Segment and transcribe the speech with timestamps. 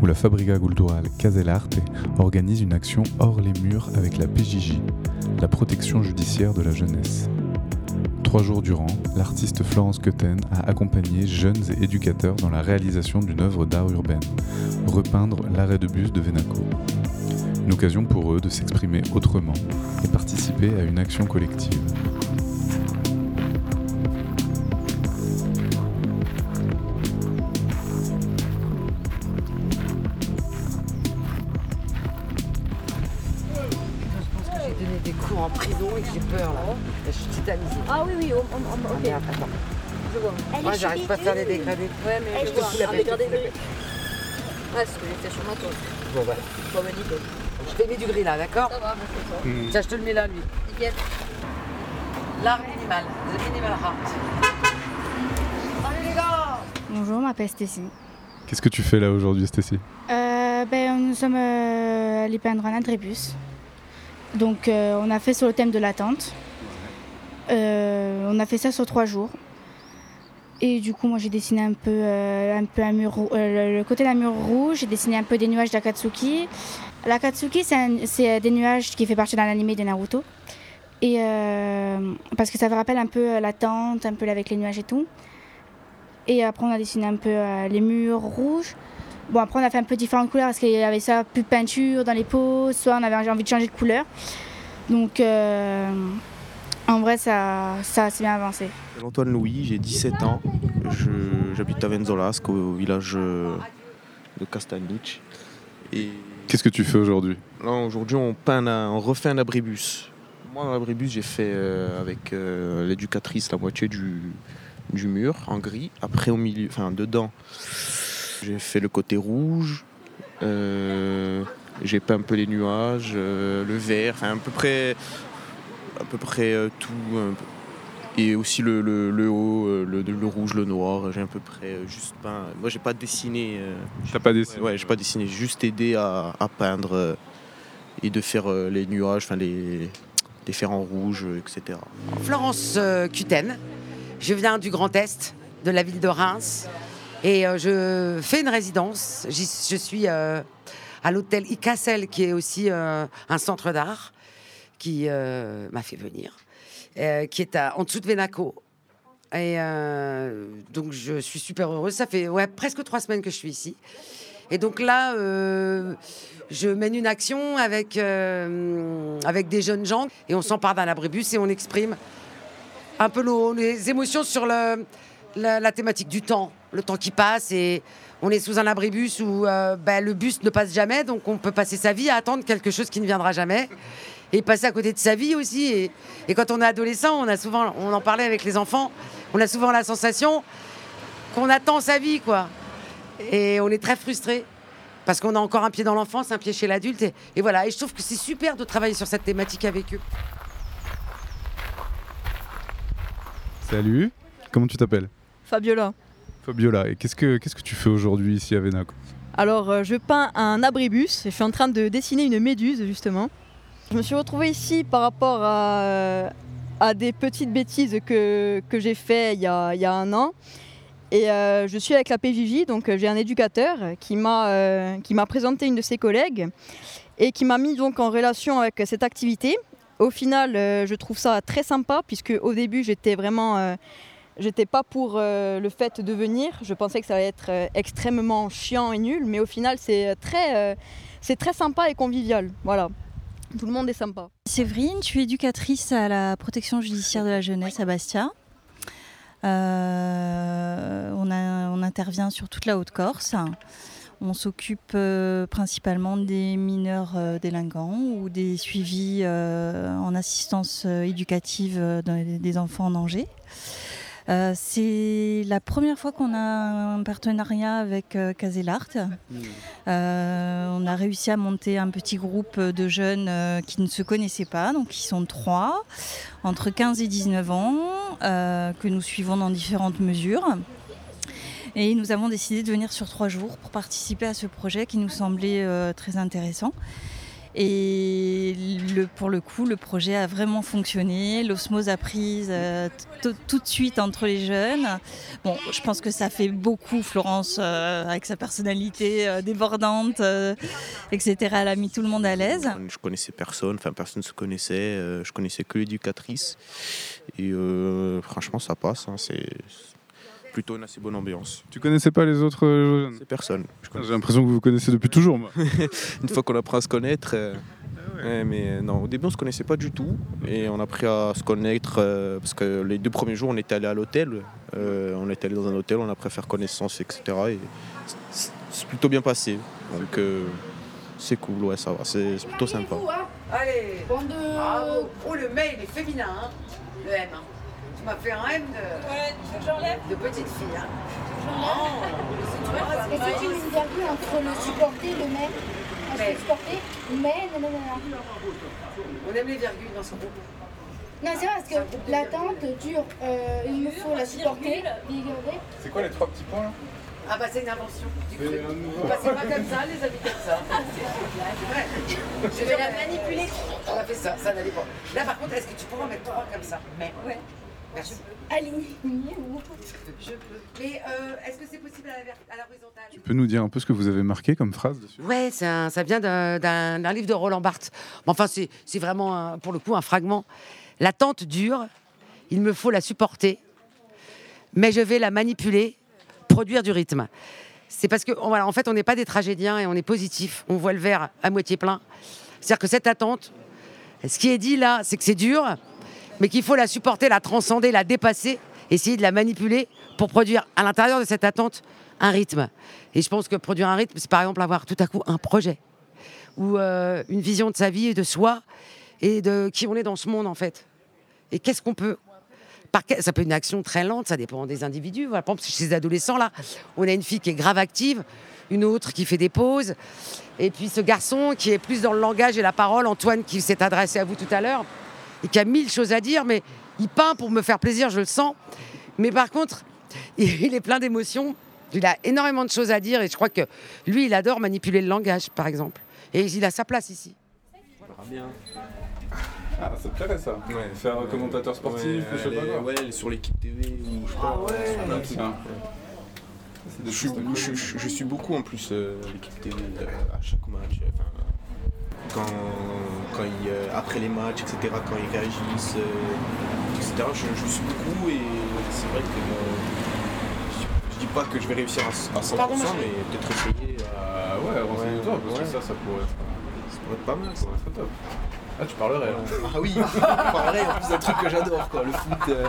[0.00, 1.78] Où la Fabrica Cultural Caselarte
[2.18, 4.80] organise une action hors les murs avec la PJJ,
[5.40, 7.28] la protection judiciaire de la jeunesse.
[8.22, 13.40] Trois jours durant, l'artiste Florence Cotten a accompagné jeunes et éducateurs dans la réalisation d'une
[13.40, 14.20] œuvre d'art urbaine,
[14.86, 16.64] repeindre l'arrêt de bus de Venaco.
[17.66, 19.54] Une occasion pour eux de s'exprimer autrement
[20.04, 21.78] et participer à une action collective.
[35.12, 36.60] Des cours en prison et que j'ai peur là.
[37.06, 37.80] Je suis tétanisée.
[37.88, 39.48] Ah oui, oui, on, on- on- Ah, ok, merde, attends.
[40.14, 40.32] je vois.
[40.62, 41.88] Moi j'arrive pas à faire les dégradés.
[42.06, 42.68] Ouais, mais je je te vois.
[42.68, 43.04] fous la Ah, paix.
[44.76, 45.72] Ouais, c'est ce que fait sur ma toile.
[46.14, 46.40] Bon voilà.
[46.74, 47.18] Bon, bah, nickel.
[47.68, 49.70] Je t'ai mis du gris là, d'accord Ça va, merci, ça.
[49.72, 50.40] Tiens, je te le mets là lui.
[50.68, 50.92] Nickel.
[52.44, 53.04] L'art minimal,
[53.36, 53.94] the minimal art.
[55.82, 57.82] Salut les gars Bonjour, je m'appelle Stécie.
[58.46, 59.78] Qu'est-ce que tu fais là aujourd'hui, Stécie
[60.10, 63.32] Euh, ben, nous sommes euh, allés peindre un adrébus.
[64.34, 66.32] Donc, euh, on a fait sur le thème de l'attente.
[67.50, 69.30] Euh, on a fait ça sur trois jours.
[70.60, 74.32] Et du coup, moi, j'ai dessiné un peu, euh, un, mur, le, côté d'un mur
[74.32, 74.78] rouge.
[74.80, 76.48] J'ai dessiné un peu des nuages d'Akatsuki.
[77.06, 80.22] L'Akatsuki, c'est des nuages qui fait partie d'un animé de Naruto.
[81.02, 81.18] Et
[82.36, 85.06] parce que ça me rappelle un peu l'attente, un peu avec les nuages et tout.
[86.28, 87.34] Et après, on a dessiné un peu
[87.70, 88.76] les murs rouges.
[89.30, 91.42] Bon, après, on a fait un peu différentes couleurs parce qu'il y avait ça, plus
[91.42, 94.04] de peinture dans les pots, soit on avait envie de changer de couleur.
[94.88, 95.88] Donc, euh,
[96.88, 98.68] en vrai, ça, ça s'est bien avancé.
[99.02, 100.40] Antoine Louis, j'ai 17 ans.
[100.90, 103.54] Je- J'habite à Venzolasque, au village euh,
[104.40, 105.20] de Castanic.
[105.92, 106.08] Et
[106.48, 107.36] Qu'est-ce que tu fais aujourd'hui?
[107.62, 110.10] Là, aujourd'hui, on, peint on refait un abribus.
[110.52, 114.20] Moi, dans l'abribus, j'ai fait euh, avec euh, l'éducatrice la moitié du,
[114.92, 115.92] du mur en gris.
[116.02, 117.30] Après, au milieu, enfin, dedans,
[118.42, 119.84] j'ai fait le côté rouge.
[120.42, 121.44] Euh,
[121.82, 124.96] j'ai peint un peu les nuages, euh, le vert, enfin, à peu près,
[125.98, 126.92] à peu près euh, tout.
[127.18, 127.44] un peu.
[128.18, 131.76] Et aussi le, le- le haut, le, le rouge, le noir, j'ai à peu près
[131.86, 132.46] juste peint.
[132.60, 133.58] Moi, j'ai pas dessiné.
[133.60, 133.76] euh,
[134.12, 137.14] T'as pas dessiné Ouais, j'ai pas dessiné, j'ai juste aidé à, à peindre euh,
[138.02, 139.88] et de faire euh, les nuages, enfin les,
[140.46, 141.78] les faire en rouge, etc.
[142.22, 143.56] Florence euh, Cuten.
[144.18, 145.34] Je viens du Grand Est,
[145.64, 146.68] de la ville de Reims.
[147.22, 149.26] Et euh, je fais une résidence.
[149.28, 150.40] Je suis euh,
[151.04, 154.12] à l'hôtel Icassel, qui est aussi euh, un centre d'art,
[154.78, 156.34] qui m'a fait venir,
[156.94, 158.54] qui est en dessous de Venaco.
[159.34, 159.58] Et
[160.72, 161.92] donc je suis super heureuse.
[161.92, 163.76] Ça fait presque trois semaines que je suis ici.
[164.50, 165.12] Et donc là,
[166.50, 171.38] je mène une action avec, avec des jeunes gens et on s'empare d'un abribus et
[171.38, 171.94] on exprime
[172.98, 174.86] un peu nos, les émotions sur le,
[175.36, 177.82] la, thématique du temps, le temps qui passe et
[178.22, 181.38] on est sous un abribus où euh, ben, le bus ne passe jamais, donc on
[181.38, 183.68] peut passer sa vie à attendre quelque chose qui ne viendra jamais
[184.32, 185.90] et passer à côté de sa vie aussi.
[186.28, 188.92] Et, quand on est adolescent, on a souvent, on en parlait avec les enfants,
[189.34, 190.42] on a souvent la sensation
[191.34, 192.48] qu'on attend sa vie, quoi.
[193.30, 194.44] Et on est très frustré
[195.04, 197.04] parce qu'on a encore un pied dans l'enfance, un pied chez l'adulte.
[197.34, 200.00] Et voilà, et je trouve que c'est super de travailler sur cette thématique avec eux.
[203.68, 204.10] Salut,
[204.52, 205.08] comment tu t'appelles?
[205.50, 205.92] Fabiola.
[206.46, 208.94] Fabiola, et qu'est-ce que, qu'est-ce que tu fais aujourd'hui ici à Venaco
[209.36, 212.86] Alors, euh, je peins un abribus et je suis en train de dessiner une méduse,
[212.86, 213.28] justement.
[213.90, 216.30] Je me suis retrouvée ici par rapport à, euh,
[216.78, 220.12] à des petites bêtises que, que j'ai fait il y, a, il y a un
[220.12, 220.30] an.
[221.10, 225.26] Et euh, je suis avec la PJJ, donc j'ai un éducateur qui m'a qui m'a
[225.26, 226.46] présenté une de ses collègues
[227.18, 229.56] et qui m'a mis donc en relation avec cette activité.
[229.98, 233.76] Au final, je trouve ça très sympa puisque au début j'étais vraiment
[234.40, 236.58] J'étais pas pour euh, le fait de venir.
[236.62, 240.16] Je pensais que ça allait être euh, extrêmement chiant et nul, mais au final, c'est
[240.16, 240.74] très, euh,
[241.20, 242.50] c'est très sympa et convivial.
[242.64, 242.88] Voilà.
[243.58, 244.30] Tout le monde est sympa.
[244.46, 248.30] Séverine, je suis éducatrice à la protection judiciaire de la jeunesse à Bastia.
[249.42, 249.48] On,
[251.82, 253.34] intervient sur toute la Haute-Corse.
[254.20, 254.96] On s'occupe
[255.50, 263.26] principalement des mineurs euh, délinquants ou des suivis en assistance éducative des enfants en danger.
[264.28, 268.88] Euh, c'est la première fois qu'on a un partenariat avec euh, Caselart.
[269.88, 274.02] Euh, on a réussi à monter un petit groupe de jeunes euh, qui ne se
[274.02, 275.84] connaissaient pas, donc ils sont trois,
[276.44, 277.76] entre 15 et 19 ans,
[278.20, 280.56] que nous suivons dans différentes mesures.
[281.76, 284.98] Et nous avons décidé de venir sur trois jours pour participer à ce projet qui
[284.98, 285.64] nous semblait
[285.94, 286.72] très intéressant.
[287.54, 288.54] Et
[288.94, 291.42] le, pour le coup, le projet a vraiment fonctionné.
[291.44, 292.88] L'osmose a prise euh,
[293.22, 294.86] tout de suite entre les jeunes.
[295.44, 300.54] Bon, je pense que ça fait beaucoup, Florence, euh, avec sa personnalité euh, débordante, euh,
[301.12, 301.36] etc.
[301.60, 302.68] Elle a mis tout le monde à l'aise.
[302.88, 306.56] Je connaissais personne, enfin personne ne se connaissait, euh, je connaissais que l'éducatrice.
[307.38, 309.48] Et euh, franchement, ça passe, hein, c'est
[310.52, 311.62] plutôt une assez bonne ambiance.
[311.70, 313.18] Tu connaissais pas les autres jeunes?
[313.28, 313.64] Personne.
[314.02, 315.50] J'ai l'impression que vous vous connaissez depuis toujours, moi.
[316.22, 317.36] Une fois qu'on apprend à se connaître.
[318.22, 320.16] Ouais, mais euh, non, au début on se connaissait pas du tout
[320.46, 323.56] et on a appris à se connaître euh, parce que les deux premiers jours on
[323.56, 324.42] était allé à l'hôtel,
[324.76, 327.22] euh, on était allé dans un hôtel, on a appris à faire connaissance, etc.
[327.50, 327.58] Et
[328.30, 329.58] c'est- c'est plutôt bien passé.
[329.98, 330.44] Donc euh,
[331.18, 332.96] c'est cool, ouais, ça va, c'est c'est plutôt sympa.
[333.52, 334.32] Allez Bande
[335.28, 336.50] Oh, le mail est féminin, hein
[337.04, 337.28] Le M.
[337.34, 337.38] hein.
[337.98, 340.76] Tu m'as fait un M de, de petite fille.
[340.78, 340.86] Hein.
[343.12, 345.48] Et c'est une virgule entre le supporter et le mais.
[346.10, 346.34] Parce Mais.
[346.34, 346.78] que supporter,
[347.10, 347.78] mais, non, non, non,
[348.10, 348.16] non.
[349.30, 350.30] On aime les virgules dans ce groupe.
[351.22, 354.82] Non, c'est vrai, parce que l'attente dure, euh, il me faut la supporter.
[355.82, 356.72] C'est quoi les trois petits points là
[357.28, 358.58] Ah bah c'est une invention du cru.
[359.06, 360.58] Bah, c'est pas comme ça, les amis comme ça.
[360.96, 361.86] C'est vrai.
[362.58, 363.48] Je vais la manipuler.
[363.86, 364.84] On a fait ça, ça n'allait pas.
[365.14, 366.80] Là par contre, est-ce que tu pourras en mettre trois comme ça?
[366.98, 367.12] Mais.
[367.26, 367.38] Ouais.
[367.94, 368.14] Merci.
[368.50, 368.84] Aligné
[369.38, 369.60] ou
[370.20, 370.36] Je peux.
[370.80, 373.04] Mais euh, est-ce que c'est possible à l'horizontale?
[373.12, 375.20] Tu peux nous dire un peu ce que vous avez marqué comme phrase dessus?
[375.22, 377.90] Ouais, un- ça vient d'un- livre de Roland Barthes.
[378.26, 380.44] Enfin, c'est c'est vraiment, un- pour le coup, un fragment.
[381.00, 381.86] L'attente dure,
[382.50, 383.58] il me faut la supporter,
[384.74, 385.96] mais je vais la manipuler,
[386.48, 387.28] produire du rythme.
[387.88, 390.64] C'est parce que, voilà, en fait, on n'est pas des tragédiens et on est positif.
[390.68, 392.00] On voit le verre à moitié plein.
[392.60, 393.52] C'est-à-dire que cette attente,
[394.26, 395.76] ce qui est dit là, c'est que c'est dur,
[396.40, 398.58] mais qu'il faut la supporter, la transcender, la dépasser,
[398.90, 399.88] essayer de la manipuler
[400.18, 401.82] pour produire à l'intérieur de cette attente
[402.18, 402.68] un rythme.
[403.14, 405.38] Et je pense que produire un rythme, c'est par exemple avoir tout à coup un
[405.38, 405.78] projet
[406.56, 408.62] ou euh, une vision de sa vie et de soi
[409.20, 410.86] et de qui on est dans ce monde en fait.
[411.52, 412.16] Et qu'est-ce qu'on peut
[412.92, 415.28] par ça peut être une action très lente, ça dépend des individus.
[415.28, 416.50] Par exemple, chez les adolescents, là,
[416.96, 418.24] on a une fille qui est grave active,
[418.68, 419.94] une autre qui fait des pauses,
[420.58, 423.60] et puis ce garçon qui est plus dans le langage et la parole, Antoine, qui
[423.60, 424.84] s'est adressé à vous tout à l'heure,
[425.44, 426.62] et qui a mille choses à dire, mais
[426.98, 428.54] il peint pour me faire plaisir, je le sens.
[429.18, 429.84] Mais par contre,
[430.38, 431.54] il est plein d'émotions,
[431.92, 433.62] il a énormément de choses à dire, et je crois que
[434.06, 436.00] lui, il adore manipuler le langage, par exemple.
[436.34, 437.34] Et il a sa place ici.
[439.82, 440.58] Ah, ça te plairait ça
[440.94, 442.80] Faire un commentateur sportif, je sais pas quoi.
[442.82, 444.66] Ouais, elle est sur l'équipe TV ou je sais pas.
[445.38, 445.52] Ah,
[447.02, 450.66] des Je je, je- je suis beaucoup en plus euh, l'équipe TV euh, à chaque
[450.68, 451.00] match.
[451.02, 451.39] euh, enfin,
[452.34, 452.46] quand,
[453.36, 454.76] quand ils, euh, après les matchs, etc.,
[455.08, 457.14] quand ils réagissent, euh, etc.
[457.34, 458.40] Je, je suis beaucoup et
[458.90, 462.56] c'est vrai que euh, je, je dis pas que je vais réussir à, à 100%,
[462.56, 462.88] Pardon, monsieur.
[462.98, 463.96] mais peut-être essayer.
[464.16, 465.70] Ah ouais, renseigne-toi, parce que ouais.
[465.80, 466.36] ça, ça pourrait être,
[466.90, 467.50] ça pourrait être pas mal.
[467.54, 468.08] ça pourrait être top.
[468.80, 469.36] Ah, tu parlerais là.
[469.74, 472.48] Ah oui, pareil, en plus d'un truc que j'adore, quoi, le foot.
[472.48, 472.68] euh.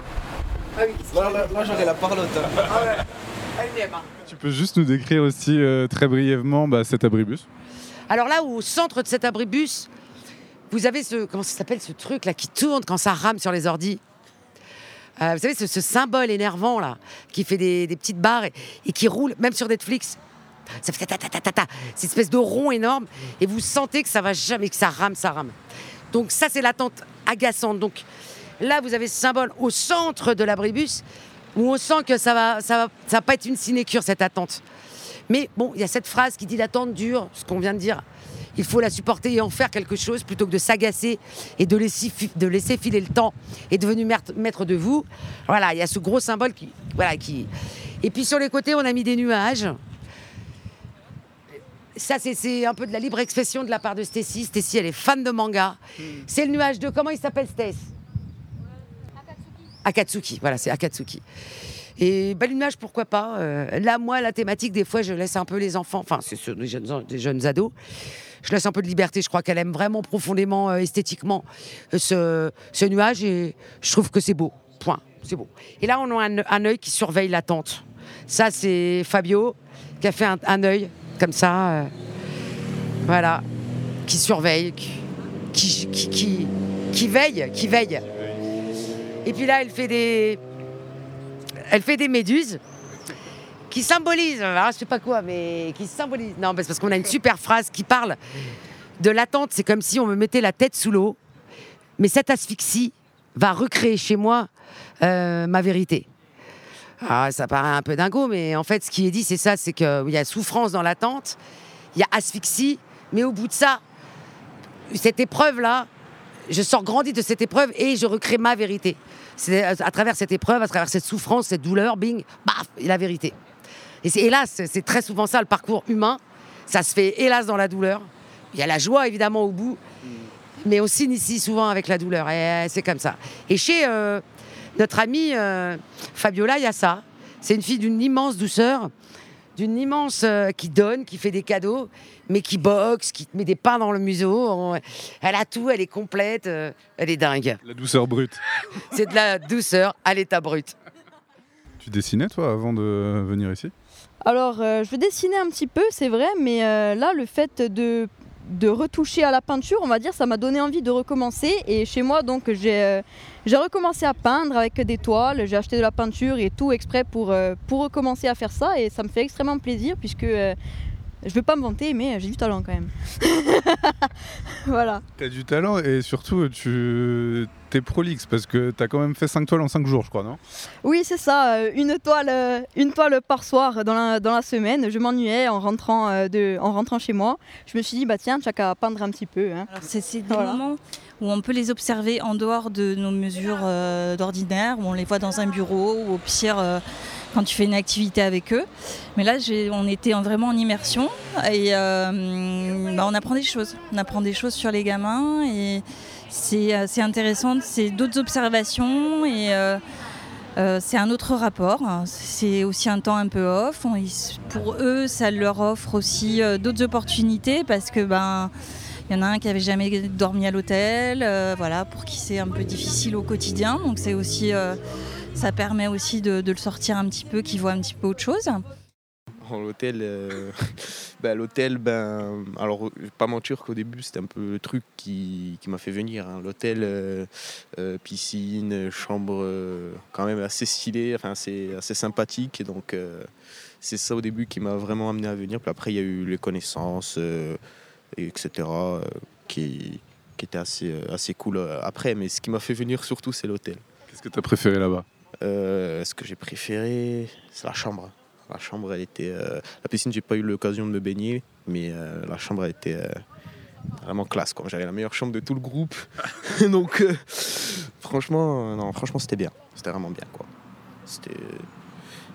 [1.16, 2.28] Là, là, là, j'aurais la parlotte.
[2.38, 3.04] hein.
[4.26, 7.46] Tu peux juste nous décrire aussi euh, très brièvement bah, cet abribus
[8.12, 9.90] Alors là, au centre de cet abribus,
[10.70, 13.54] vous avez ce, comment ça s'appelle ce truc là qui tourne quand ça rame sur
[13.54, 14.02] les ordis.
[15.22, 16.98] Euh, vous savez, ce, symbole énervant là,
[17.32, 18.54] qui fait des, petites barres et,
[18.86, 20.18] et qui roule, même sur Netflix.
[20.82, 21.66] Ça fait ta ta ta ta ta,
[21.96, 23.06] cette espèce de rond énorme,
[23.40, 25.52] et vous sentez que ça va jamais, que ça rame, ça rame.
[26.12, 27.80] Donc ça, c'est l'attente agaçante.
[27.80, 28.04] Donc
[28.60, 31.02] là, vous avez ce symbole au centre de l'abribus,
[31.56, 34.22] où on sent que ça va, ça va, ça va pas être une sinécure cette
[34.22, 34.62] attente.
[35.32, 37.80] Mais bon, il y a cette phrase qui dit l'attente dure, ce qu'on vient de
[37.80, 38.04] dire.
[38.58, 41.20] Il faut la supporter et en faire quelque chose plutôt que de s'agacer
[41.58, 43.34] et de laisser, fi- de laisser filer le temps
[43.72, 45.06] et devenu maître, de vous.
[45.48, 47.48] Voilà, il y a ce gros symbole qui, voilà, qui.
[48.04, 49.70] Et puis sur les côtés, on a mis des nuages.
[51.96, 54.44] Ça, c'est- un peu de la libre expression de la part de Stacy.
[54.44, 55.78] Stacy, elle est fan de manga.
[56.28, 57.78] C'est le nuage de comment il s'appelle, Stacy
[59.86, 60.40] Akatsuki.
[60.42, 61.22] Voilà, c'est Akatsuki.
[62.00, 63.38] Et l'image, pourquoi pas.
[63.38, 66.36] Euh, là, moi, la thématique, des fois, je laisse un peu les enfants, enfin, c'est
[66.36, 67.72] sur des jeunes, ados,
[68.44, 69.22] je laisse un peu de liberté.
[69.22, 71.44] Je crois qu'elle aime vraiment profondément, euh, esthétiquement,
[71.94, 74.52] euh, ce, ce nuage et je trouve que c'est beau.
[74.80, 75.00] Point.
[75.24, 75.48] C'est beau.
[75.82, 77.84] Et là, on a un, œil qui surveille l'attente.
[78.26, 79.56] Ça, c'est Fabio
[80.00, 81.86] qui a fait un, œil comme ça.
[83.06, 83.44] voilà.
[84.08, 84.74] Qui surveille,
[85.54, 86.48] qui, qui-
[86.92, 88.00] qui veille, qui veille.
[89.26, 90.40] Et puis là, elle fait des,
[91.72, 92.60] elle fait des méduses
[93.70, 96.36] qui symbolisent, alors, je sais pas quoi, mais qui symbolisent.
[96.38, 98.18] Non, mais parce qu'on a une super phrase qui parle
[99.00, 99.52] de l'attente.
[99.54, 101.16] C'est comme si on me mettait la tête sous l'eau,
[101.98, 102.92] mais cette asphyxie
[103.38, 104.50] va recréer chez moi
[105.02, 106.06] euh, ma vérité.
[107.08, 109.56] Ah, ça paraît un peu dingo, mais en fait, ce qui est dit, c'est ça,
[109.56, 111.38] c'est qu'il y a souffrance dans l'attente,
[111.96, 112.78] il y a asphyxie,
[113.14, 113.80] mais au bout de ça,
[114.94, 115.88] cette épreuve-là
[116.50, 118.96] je sors grandi de cette épreuve et je recrée ma vérité.
[119.36, 122.98] C'est à à travers cette épreuve, à travers cette souffrance, cette douleur, bing, baf, la
[122.98, 123.34] vérité.
[124.04, 126.18] Et c'est hélas, c'est- très souvent ça le parcours humain.
[126.66, 128.02] Ça se fait hélas dans la douleur.
[128.54, 129.78] Il y a la joie évidemment au bout,
[130.66, 132.30] mais on s'initie souvent avec la douleur.
[132.30, 133.16] Et euh, c'est comme ça.
[133.50, 134.20] Et chez euh,
[134.80, 135.78] notre amie euh,
[136.14, 137.04] Fabiola, il y a ça.
[137.42, 138.90] C'est une fille d'une immense douceur,
[139.58, 141.90] d'une immense euh, qui donne, qui fait des cadeaux,
[142.30, 144.48] mais qui boxe, qui te met des pains dans le museau.
[144.50, 144.76] On-
[145.22, 147.58] Elle a tout, elle est complète, euh, elle est dingue.
[147.66, 148.40] La douceur brute.
[148.92, 150.76] C'est de la douceur à l'état brut.
[151.80, 153.70] Tu dessinais, toi, avant de venir ici?
[154.24, 158.08] Alors, euh, je dessinais un petit peu, c'est vrai, mais euh, là, le fait de,
[158.52, 161.54] de retoucher à la peinture, on va dire, ça m'a donné envie de recommencer.
[161.68, 163.02] Et chez moi, donc, j'ai euh,
[163.48, 167.32] recommencé à peindre avec des toiles, j'ai acheté de la peinture et tout exprès pour,
[167.32, 168.78] euh, recommencer à faire ça.
[168.80, 170.54] Et ça me fait extrêmement plaisir puisque euh,
[171.24, 172.90] je ne veux pas me vanter, mais j'ai du talent quand même.
[174.66, 175.02] voilà.
[175.18, 179.46] T'as du talent et surtout, tu es prolixe parce que t'as quand même fait 5
[179.46, 180.38] toiles en 5 jours, je crois, non?
[180.84, 184.42] Oui, c'est ça, euh, une toile, euh, une toile par soir dans la, dans la
[184.42, 184.90] semaine.
[184.90, 187.38] Je m'ennuyais en rentrant, euh, de, en rentrant chez moi.
[187.66, 189.52] Je me suis dit, bah tiens, tu as qu'à peindre un petit peu.
[189.54, 189.68] hein.
[189.82, 190.52] C'est c'est des Voilà.
[190.54, 190.76] moments
[191.22, 195.06] où on peut les observer en dehors de nos mesures euh, d'ordinaire, où on les
[195.06, 196.80] voit dans un bureau, ou au pire euh,
[197.34, 198.64] quand tu fais une activité avec eux.
[199.18, 199.34] Mais là,
[199.72, 201.10] on était en- vraiment en immersion
[201.52, 203.76] et euh, bah, on apprend des choses.
[203.94, 205.82] On apprend des choses sur les gamins et
[206.30, 207.58] c'est euh, intéressant.
[207.62, 209.78] C'est d'autres observations et euh,
[210.82, 211.82] c'est un autre rapport.
[212.06, 213.86] C'est aussi un temps un peu off.
[214.50, 218.50] Pour eux, ça leur offre aussi d'autres opportunités parce que ben
[219.10, 221.20] il y en a un qui avait jamais dormi à l'hôtel,
[221.58, 223.80] voilà, pour qui c'est un peu difficile au quotidien.
[223.86, 224.52] Donc c'est aussi,
[225.34, 228.08] ça permet aussi de, de le sortir un petit peu, qu'il voit un petit peu
[228.08, 228.50] autre chose.
[229.50, 230.52] Oh, L'hôtel, euh,
[231.22, 234.84] ben, l'hôtel, ben, alors je vais pas mentir qu'au début c'était un peu le truc
[234.96, 236.28] qui, qui m'a fait venir.
[236.28, 236.42] hein.
[236.44, 237.26] L'hôtel, euh,
[237.80, 242.62] euh, piscine, chambre, euh, quand même assez stylée, enfin assez, assez sympathique.
[242.62, 243.24] Et donc euh,
[243.80, 245.60] c'est ça au début qui m'a vraiment amené à venir.
[245.60, 247.58] Puis après il y a eu les connaissances, euh,
[248.16, 248.50] et etc.
[248.70, 249.02] euh,
[249.50, 250.00] qui,
[250.38, 252.16] qui étaient assez, assez cool euh, après.
[252.16, 253.76] Mais ce qui m'a fait venir surtout c'est l'hôtel.
[254.10, 255.04] Qu'est-ce que t'as préféré là-bas?
[255.44, 258.12] Euh, ce que j'ai préféré, c'est la chambre.
[258.50, 259.32] La chambre, elle était.
[259.34, 262.72] euh, La piscine, j'ai pas eu l'occasion de me baigner, mais euh, la chambre, elle
[262.72, 262.98] était
[264.04, 264.54] vraiment classe.
[264.68, 265.96] J'avais la meilleure chambre de tout le groupe,
[266.70, 267.04] donc
[268.00, 269.52] franchement, franchement, c'était bien.
[269.76, 270.46] C'était vraiment bien, quoi.
[271.06, 271.38] C'était.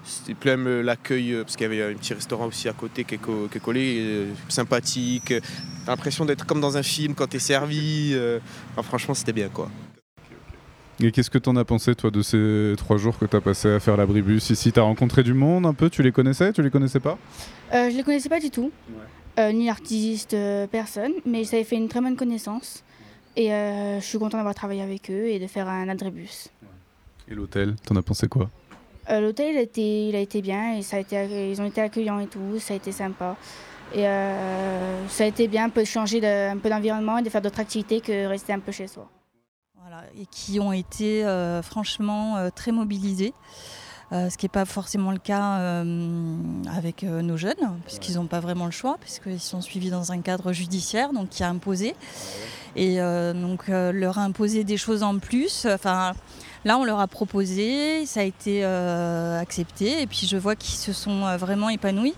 [0.08, 3.58] C'était plein l'accueil, parce qu'il y avait un petit restaurant aussi à côté qui est,
[3.60, 5.34] collé, sympathique.
[5.84, 8.16] T'as l'impression d'être comme dans un film quand t'es servi.
[8.84, 9.68] franchement, c'était bien, quoi.
[11.00, 13.80] Et qu'est-ce que t'en as pensé, toi, de ces 3 jours que t'as passé à
[13.80, 17.00] faire l'abribus ici T'as rencontré du monde un peu Tu les connaissais Tu les connaissais
[17.00, 17.18] pas
[17.74, 18.70] Euh, je les connaissais pas du tout,
[19.38, 22.82] Euh, ni l'artiste, euh, personne, mais ça avait fait une très bonne connaissance.
[23.36, 26.46] Et euh, je suis contente d'avoir travaillé avec eux et de faire un adrébus.
[27.28, 28.48] Et l'hôtel, t'en as pensé quoi
[29.10, 31.66] Euh, L'hôtel, il, a été- il a été bien, et ça a été, ils ont
[31.66, 33.36] été accueillants et tout, ça a été sympa.
[33.94, 37.22] Et euh, ça a été bien, un peu de changer de- un peu d'environnement et
[37.22, 39.10] de faire d'autres activités que rester un peu chez soi.
[40.18, 43.34] Et qui ont été euh, franchement euh, très mobilisés.
[44.12, 45.82] Euh, ce qui n'est pas forcément le cas
[46.72, 50.52] avec nos jeunes, puisqu'ils n'ont pas vraiment le choix, puisqu'ils sont suivis dans un cadre
[50.52, 51.96] judiciaire, donc qui a imposé.
[52.76, 55.66] Et donc leur a imposé des choses en plus.
[55.66, 56.12] Enfin,
[56.64, 60.92] là, on leur a proposé, ça a été accepté, et puis je vois qu'ils se
[60.92, 62.14] sont vraiment épanouis.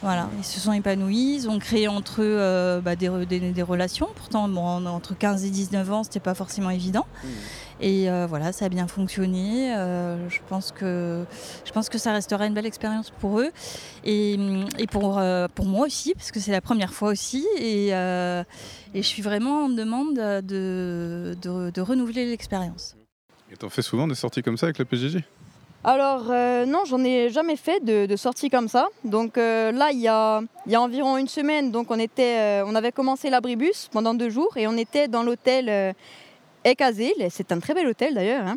[0.00, 3.40] Voilà, ils se sont épanouis, ils ont créé entre eux euh, bah, des, re- des-
[3.50, 4.08] des relations.
[4.14, 7.04] Pourtant, bon, entre 15 et 19 ans, c'était pas forcément évident.
[7.80, 9.74] Et euh, voilà, ça a bien fonctionné.
[9.76, 11.24] Euh, je, pense que,
[11.64, 13.50] je pense que ça restera une belle expérience pour eux
[14.04, 14.38] et,
[14.78, 17.44] et pour, euh, pour moi aussi, parce que c'est la première fois aussi.
[17.60, 18.44] Et, euh,
[18.94, 22.94] et je suis vraiment en demande de, de, de renouveler l'expérience.
[23.50, 25.18] Et t'en fais souvent des sorties comme ça avec la PJJ
[25.84, 28.88] Alors euh, non, j'en ai jamais fait de, de sortie comme ça.
[29.04, 30.42] Donc euh, là, il y a,
[30.74, 34.66] environ une semaine, donc on, était, euh, on avait commencé l'abribus pendant deux jours et
[34.66, 35.94] on était dans l'hôtel
[36.64, 37.28] Ekazil.
[37.30, 38.46] C'est un très bel hôtel d'ailleurs.
[38.46, 38.56] hein.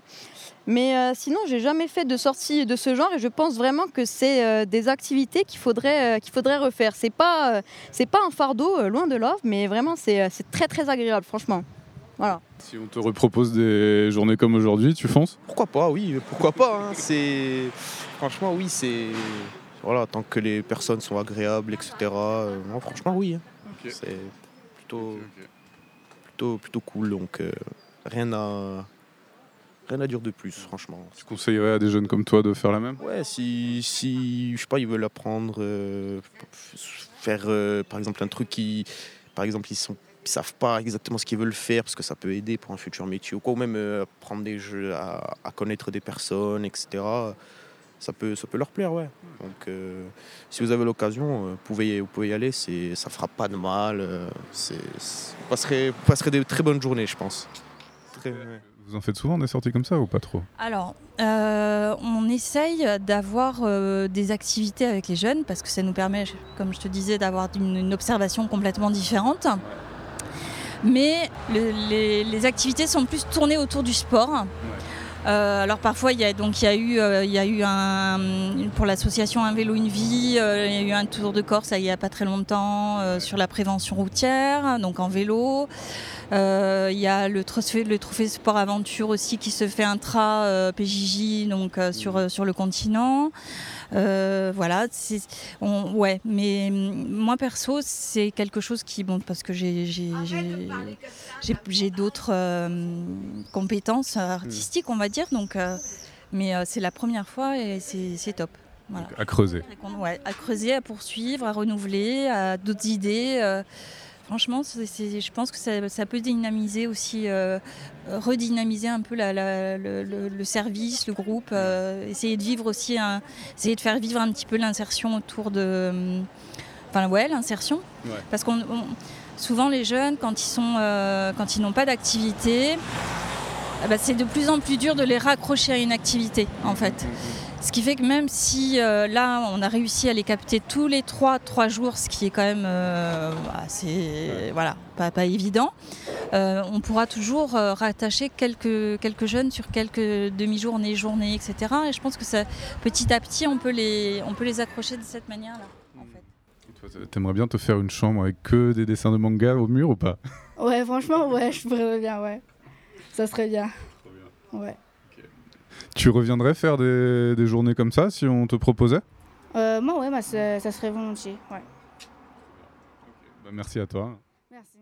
[0.68, 4.06] Mais sinon, j'ai jamais fait de sortie de ce genre et je pense vraiment que
[4.06, 6.96] c'est des activités qu'il faudrait, qu'il faudrait refaire.
[6.96, 7.62] C'est pas,
[8.12, 11.63] pas un fardeau, loin de là, mais vraiment c'est très très agréable, franchement.
[12.22, 12.40] Voilà.
[12.60, 15.40] Si on te repropose des journées comme aujourd'hui, tu fonces?
[15.48, 16.78] Pourquoi pas, oui, pourquoi pas.
[16.78, 16.92] hein.
[16.94, 17.63] C'est
[18.18, 19.08] franchement oui, c'est
[19.82, 21.96] voilà, tant que les personnes sont agréables, etc.
[22.01, 23.42] euh, non, franchement oui, hein.
[23.90, 24.20] C'est
[24.75, 25.18] plutôt
[26.25, 27.10] plutôt plutôt cool.
[27.10, 27.51] Donc euh,
[28.06, 28.86] rien à
[29.90, 31.04] rien à dire de plus, franchement.
[31.18, 32.98] Tu conseillerais à des jeunes comme toi de faire la même?
[33.01, 36.22] Ouais, si si je sais pas, ils veulent apprendre, euh,
[37.20, 38.86] faire euh, par exemple un truc qui,
[39.34, 42.16] par exemple ils sont ils savent pas exactement ce qu'ils veulent faire parce que ça
[42.16, 45.36] peut aider pour un futur métier ou quoi, ou même euh, apprendre des jeux, à,
[45.44, 47.04] à connaître des personnes, etc.
[48.00, 49.10] Ça peut, ça peut leur plaire, ouais.
[49.40, 50.08] Donc, euh,
[50.50, 53.48] si vous avez l'occasion, euh, vous, pouvez, vous pouvez y aller, c'est, ça fera pas
[53.48, 54.00] de mal.
[54.01, 57.48] euh, c'est, c'est- vous, passerez, vous passerez de très bonnes journées, je pense.
[58.13, 58.62] Très- ouais.
[58.88, 60.42] Vous en faites souvent des sorties comme ça ou pas trop?
[60.58, 65.94] Alors, euh, on essaye d'avoir euh, des activités avec les jeunes parce que ça nous
[65.94, 66.25] permet,
[66.58, 69.46] comme je te disais, d'avoir une, une observation complètement différente.
[70.84, 74.46] Mais le- les, activités sont plus tournées autour du sport.
[75.28, 77.46] Euh, alors parfois il y a donc il y a eu euh, il y a
[77.46, 78.20] eu un
[78.76, 81.74] pour l'association un vélo une vie euh, il y a eu un tour de Corse
[81.78, 85.70] il y a pas très longtemps sur la prévention routière donc en vélo
[86.32, 90.44] euh, il y a le trophée, le trophée sport aventure aussi qui se fait intra
[90.46, 93.32] euh, PJJ donc euh, sur, euh, sur le continent.
[93.94, 94.88] Euh, voilà,
[95.60, 99.86] on- ouais, mais hum, moi perso, c'est quelque chose qui, bon, parce que j'ai
[101.90, 103.04] d'autres euh,
[103.52, 105.78] compétences artistiques, on va dire, donc, euh,
[106.32, 108.50] mais euh, c'est la première fois et c'est top.
[108.90, 109.08] Voilà.
[109.18, 109.62] À creuser.
[110.00, 113.40] Ouais, à creuser, à poursuivre, à renouveler, à d'autres idées.
[114.32, 117.60] Franchement, je pense que ça, ça peut dynamiser aussi, euh,
[118.10, 122.66] redynamiser un peu la- la- le, le- le service, le groupe, euh, essayer de vivre
[122.66, 123.22] aussi, un-
[123.58, 126.26] essayer de faire vivre un petit peu l'insertion autour de, hum,
[126.92, 128.12] enfin ouais, l'insertion, Ouais.
[128.30, 128.86] parce qu'on on-
[129.36, 132.78] souvent les jeunes quand ils sont, euh, quand ils n'ont pas d'activité,
[133.84, 136.76] eh ben, c'est de plus en plus dur de les raccrocher à une activité en
[136.76, 137.06] fait.
[137.62, 140.88] Ce qui fait que même si euh, là on a réussi à les capter tous
[140.88, 145.72] les trois, trois jours, ce qui est quand même euh, assez, voilà, pas, pas évident,
[146.34, 150.00] euh, on pourra toujours euh, rattacher quelques, quelques jeunes sur quelques
[150.36, 151.74] demi-journées, journées, etc.
[151.88, 152.46] Et je pense que ça,
[152.82, 155.68] petit à petit on peut les, on peut les accrocher de cette manière-là.
[155.98, 156.06] En
[156.91, 157.06] fait.
[157.12, 159.96] T'aimerais bien te faire une chambre avec que des dessins de manga au mur ou
[159.96, 160.18] pas?
[160.60, 162.41] Ouais, franchement, ouais, je pourrais bien, ouais.
[163.13, 163.70] Ça serait bien.
[164.51, 164.75] Ouais.
[165.96, 169.01] Tu reviendrais faire des, des journées comme ça si on te proposait?
[169.56, 171.36] Euh, moi, ouais, bah, ça, serait volontiers.
[171.51, 171.62] Ouais.
[173.44, 174.18] Bah, Merci à toi.
[174.50, 174.77] Merci.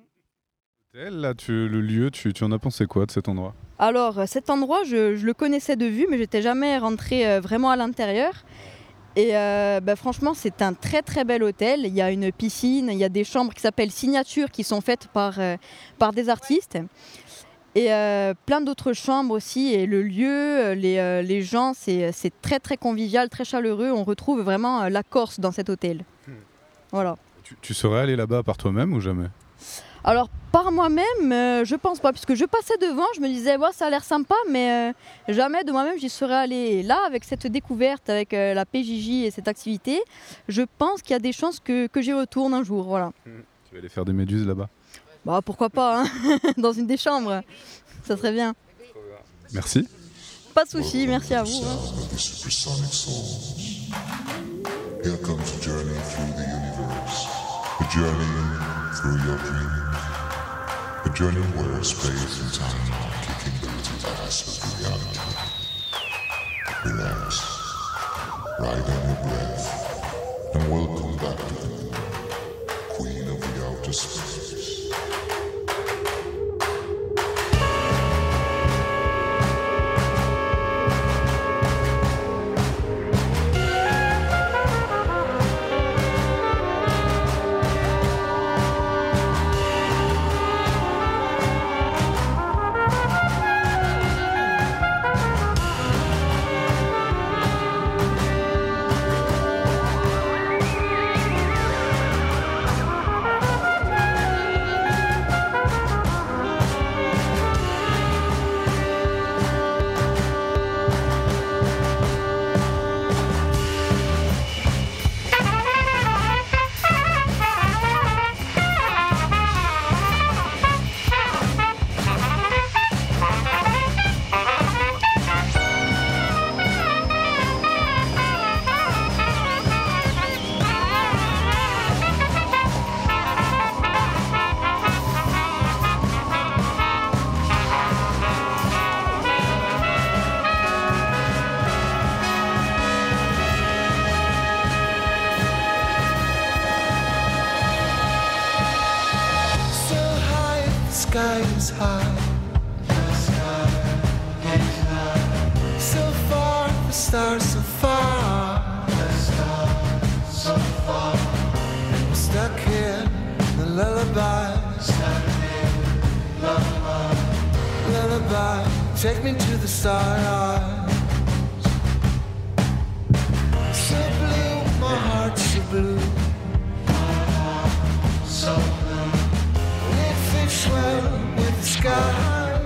[0.94, 3.54] Là, tu, le lieu, tu, tu en as pensé quoi de cet endroit?
[3.80, 7.40] Alors, euh, cet endroit, je, je le connaissais de vue, mais j'étais jamais rentrée euh,
[7.40, 8.34] vraiment à l'intérieur.
[9.16, 11.82] Et euh, bah, franchement, c'est un très très bel hôtel.
[11.86, 14.82] Il y a une piscine, il y a des chambres qui s'appellent Signature qui sont
[14.82, 15.58] faites par, euh,
[15.98, 16.78] par des artistes.
[17.76, 19.74] Et euh, plein d'autres chambres aussi.
[19.74, 23.92] Et le lieu, euh, les, euh, les gens, c'est c'est très très convivial, très chaleureux.
[23.92, 26.04] On retrouve vraiment euh, la Corse dans cet hôtel.
[26.92, 27.18] Voilà.
[27.44, 29.28] tu, tu serais allé là-bas par toi-même ou jamais?
[30.04, 33.72] Alors par moi-même, euh, je pense pas, puisque je passais devant, je me disais ouais,
[33.74, 34.94] ça a l'air sympa, mais euh,
[35.34, 36.56] jamais de moi-même j'y serais allée.
[36.56, 40.02] Et là, avec cette découverte, avec euh, la PJJ et cette activité,
[40.48, 42.86] je pense qu'il y a des chances que, que j'y retourne un jour.
[42.86, 43.12] Voilà.
[43.26, 44.70] Tu vas aller faire des méduses là-bas?
[45.26, 46.10] Bah pourquoi pas, hein,
[46.58, 47.42] dans une des chambres,
[48.08, 48.56] ça serait bien.
[49.54, 49.88] Merci.
[50.54, 51.62] Pas de souci, merci à vous.
[51.64, 51.78] hein.
[55.04, 57.28] Here comes a journey through the universe,
[57.80, 58.34] a journey
[58.96, 59.98] through your dreams,
[61.06, 65.20] a journey where space and time are kicking the ass of reality.
[66.86, 67.30] Relax,
[68.60, 71.94] ride on your breath, and welcome back to the moon,
[72.90, 74.49] queen of the outer space.
[175.70, 176.00] Blue.
[178.26, 179.12] So blue.
[180.06, 181.02] It fits well
[181.36, 182.66] with the sky.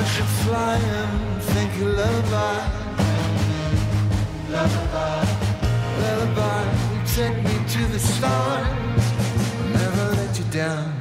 [0.00, 2.58] I should fly and think a lullaby.
[4.50, 5.24] Lullaby.
[6.02, 6.64] Lullaby.
[7.14, 9.04] Take me to the stars.
[9.72, 10.97] Never let you down.